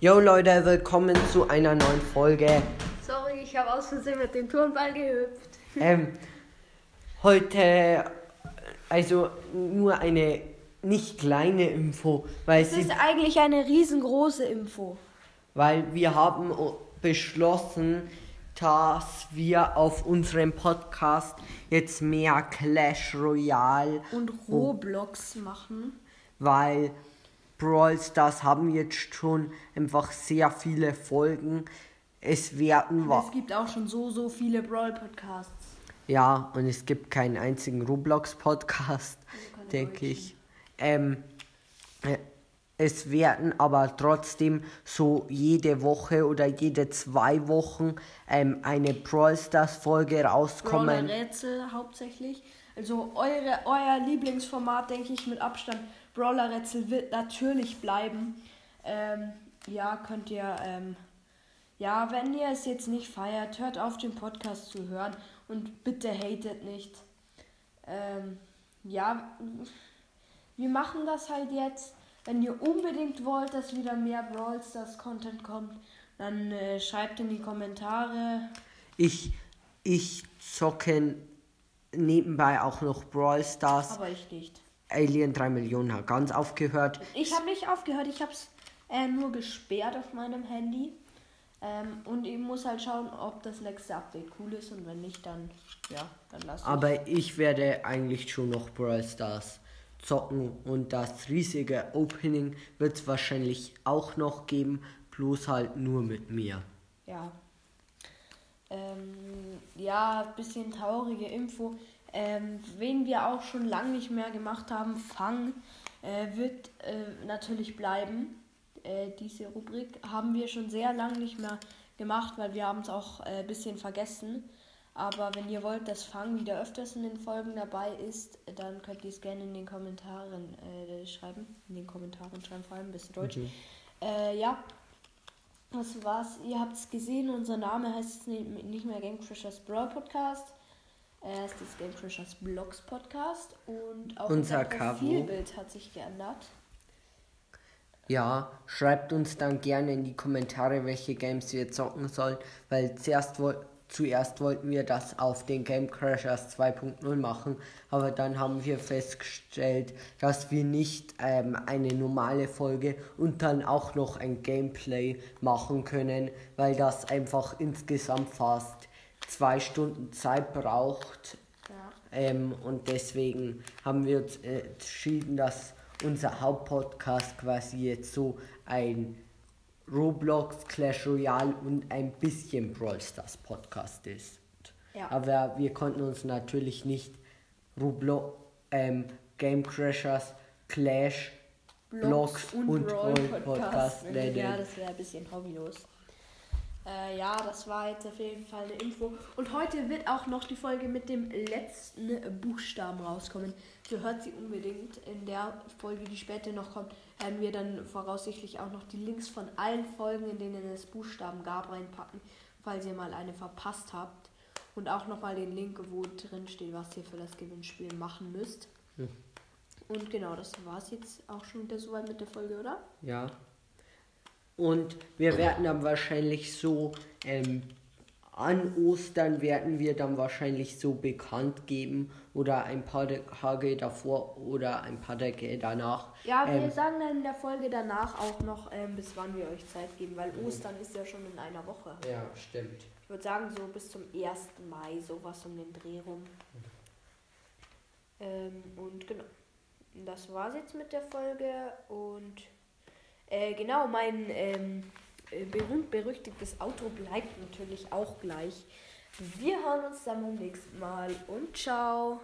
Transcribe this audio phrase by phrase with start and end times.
[0.00, 2.62] Yo Leute, willkommen zu einer neuen Folge.
[3.06, 5.50] Sorry, ich habe aus Versehen mit dem Turnball gehüpft.
[5.78, 6.08] Ähm,
[7.22, 8.04] heute,
[8.88, 10.40] also nur eine
[10.80, 14.96] nicht kleine Info, weil, Es ist eigentlich eine riesengroße Info.
[15.52, 16.50] weil wir haben
[17.02, 18.08] beschlossen,
[18.58, 21.36] dass wir auf unserem Podcast
[21.68, 25.92] jetzt mehr Clash Royale Und Roblox machen.
[26.38, 26.90] weil
[27.58, 31.64] Brawl Stars haben jetzt schon einfach sehr viele Folgen.
[32.20, 35.76] Es werden wa- Es gibt auch schon so, so viele Brawl-Podcasts.
[36.08, 39.18] Ja, und es gibt keinen einzigen Roblox-Podcast,
[39.56, 40.36] keine denke ich.
[40.78, 41.22] Ähm,
[42.02, 42.18] äh,
[42.78, 47.94] es werden aber trotzdem so jede Woche oder jede zwei Wochen
[48.28, 51.06] ähm, eine Brawl Stars-Folge rauskommen.
[51.06, 52.42] Brawler-Rätsel hauptsächlich.
[52.76, 55.78] Also eure, euer Lieblingsformat, denke ich, mit Abstand.
[56.16, 58.34] Brawler-Rätsel wird natürlich bleiben.
[58.84, 59.32] Ähm,
[59.66, 60.96] ja, könnt ihr, ähm,
[61.78, 65.14] ja, wenn ihr es jetzt nicht feiert, hört auf, den Podcast zu hören
[65.46, 66.94] und bitte hatet nicht.
[67.86, 68.38] Ähm,
[68.82, 69.30] ja,
[70.56, 71.94] wir machen das halt jetzt.
[72.24, 75.78] Wenn ihr unbedingt wollt, dass wieder mehr Brawl Stars Content kommt,
[76.18, 78.48] dann äh, schreibt in die Kommentare.
[78.96, 79.32] Ich,
[79.84, 81.14] ich zocke
[81.92, 83.92] nebenbei auch noch Brawl Stars.
[83.92, 84.60] Aber ich nicht.
[84.88, 87.00] Alien 3 Millionen hat ganz aufgehört.
[87.14, 88.48] Ich habe nicht aufgehört, ich habe es
[88.88, 90.92] äh, nur gesperrt auf meinem Handy.
[91.62, 95.24] Ähm, und ich muss halt schauen, ob das nächste Update cool ist und wenn nicht,
[95.24, 95.50] dann
[95.88, 96.64] ja, dann lass.
[96.64, 99.58] Aber ich werde eigentlich schon noch Brawl Stars
[99.98, 106.30] zocken und das riesige Opening wird es wahrscheinlich auch noch geben, bloß halt nur mit
[106.30, 106.62] mir.
[107.06, 107.32] Ja.
[108.68, 111.76] Ähm, ja, bisschen traurige Info.
[112.18, 115.52] Ähm, wen wir auch schon lange nicht mehr gemacht haben, Fang,
[116.00, 118.42] äh, wird äh, natürlich bleiben.
[118.84, 121.58] Äh, diese Rubrik haben wir schon sehr lange nicht mehr
[121.98, 124.48] gemacht, weil wir haben es auch ein äh, bisschen vergessen.
[124.94, 129.04] Aber wenn ihr wollt, dass Fang wieder öfters in den Folgen dabei ist, dann könnt
[129.04, 130.56] ihr es gerne in den Kommentaren
[130.88, 131.46] äh, schreiben.
[131.68, 133.38] In den Kommentaren schreiben, vor allem ein bisschen Deutsch.
[134.00, 134.64] Äh, ja,
[135.70, 136.38] das war's.
[136.48, 140.54] Ihr habt es gesehen, unser Name heißt nicht mehr Game Crushers Brawl Podcast.
[141.22, 144.64] Es ist das Game Crushers Blogs Podcast und auch Unser.
[144.64, 146.46] Profilbild hat sich geändert.
[148.08, 152.38] Ja, schreibt uns dann gerne in die Kommentare, welche Games wir zocken sollen,
[152.68, 157.56] weil zuerst, woll zuerst wollten wir das auf den Game Crashers 2.0 machen,
[157.90, 163.94] aber dann haben wir festgestellt, dass wir nicht ähm, eine normale Folge und dann auch
[163.94, 168.88] noch ein Gameplay machen können, weil das einfach insgesamt fast
[169.26, 171.36] zwei Stunden Zeit braucht
[171.68, 171.92] Ja.
[172.12, 179.16] ähm, und deswegen haben wir uns äh, entschieden, dass unser Hauptpodcast quasi jetzt so ein
[179.90, 184.40] Roblox, Clash Royale und ein bisschen Brawl Stars Podcast ist.
[184.94, 185.10] Ja.
[185.10, 187.14] Aber wir konnten uns natürlich nicht
[187.80, 188.36] Roblox,
[188.70, 189.04] ähm,
[189.38, 190.34] Game Crashers,
[190.68, 191.32] Clash,
[191.90, 193.14] Blogs und, Brawl
[193.44, 194.36] Podcast nennen.
[194.36, 195.86] Ja, das wäre ein bisschen hobbylos.
[196.86, 199.12] Äh, ja, das war jetzt auf jeden Fall eine Info.
[199.34, 203.52] Und heute wird auch noch die Folge mit dem letzten Buchstaben rauskommen.
[203.90, 204.98] So hört sie unbedingt.
[204.98, 209.28] In der Folge, die später noch kommt, werden wir dann voraussichtlich auch noch die Links
[209.28, 212.20] von allen Folgen, in denen es Buchstaben gab, reinpacken,
[212.62, 214.30] falls ihr mal eine verpasst habt.
[214.76, 218.68] Und auch nochmal den Link, wo drin steht, was ihr für das Gewinnspiel machen müsst.
[219.88, 222.82] Und genau, das war es jetzt auch schon wieder soweit mit der Folge, oder?
[223.02, 223.26] Ja.
[224.56, 226.92] Und wir werden dann wahrscheinlich so,
[227.24, 227.62] ähm,
[228.32, 234.82] an Ostern werden wir dann wahrscheinlich so bekannt geben oder ein paar Tage davor oder
[234.82, 236.08] ein paar Tage danach.
[236.24, 239.48] Ja, wir Ähm, sagen dann in der Folge danach auch noch, ähm, bis wann wir
[239.50, 241.96] euch Zeit geben, weil Ostern ist ja schon in einer Woche.
[242.10, 242.82] ja, stimmt.
[243.02, 244.48] Ich würde sagen, so bis zum 1.
[244.68, 246.22] Mai, sowas um den Dreh rum.
[248.20, 249.24] Ähm, und genau.
[250.04, 251.72] Das war's jetzt mit der Folge.
[251.88, 252.42] Und
[253.28, 254.82] äh, genau, mein ähm,
[255.30, 258.64] äh, berühmt-berüchtigtes Auto bleibt natürlich auch gleich.
[259.38, 262.20] Wir hören uns dann beim nächsten Mal und ciao.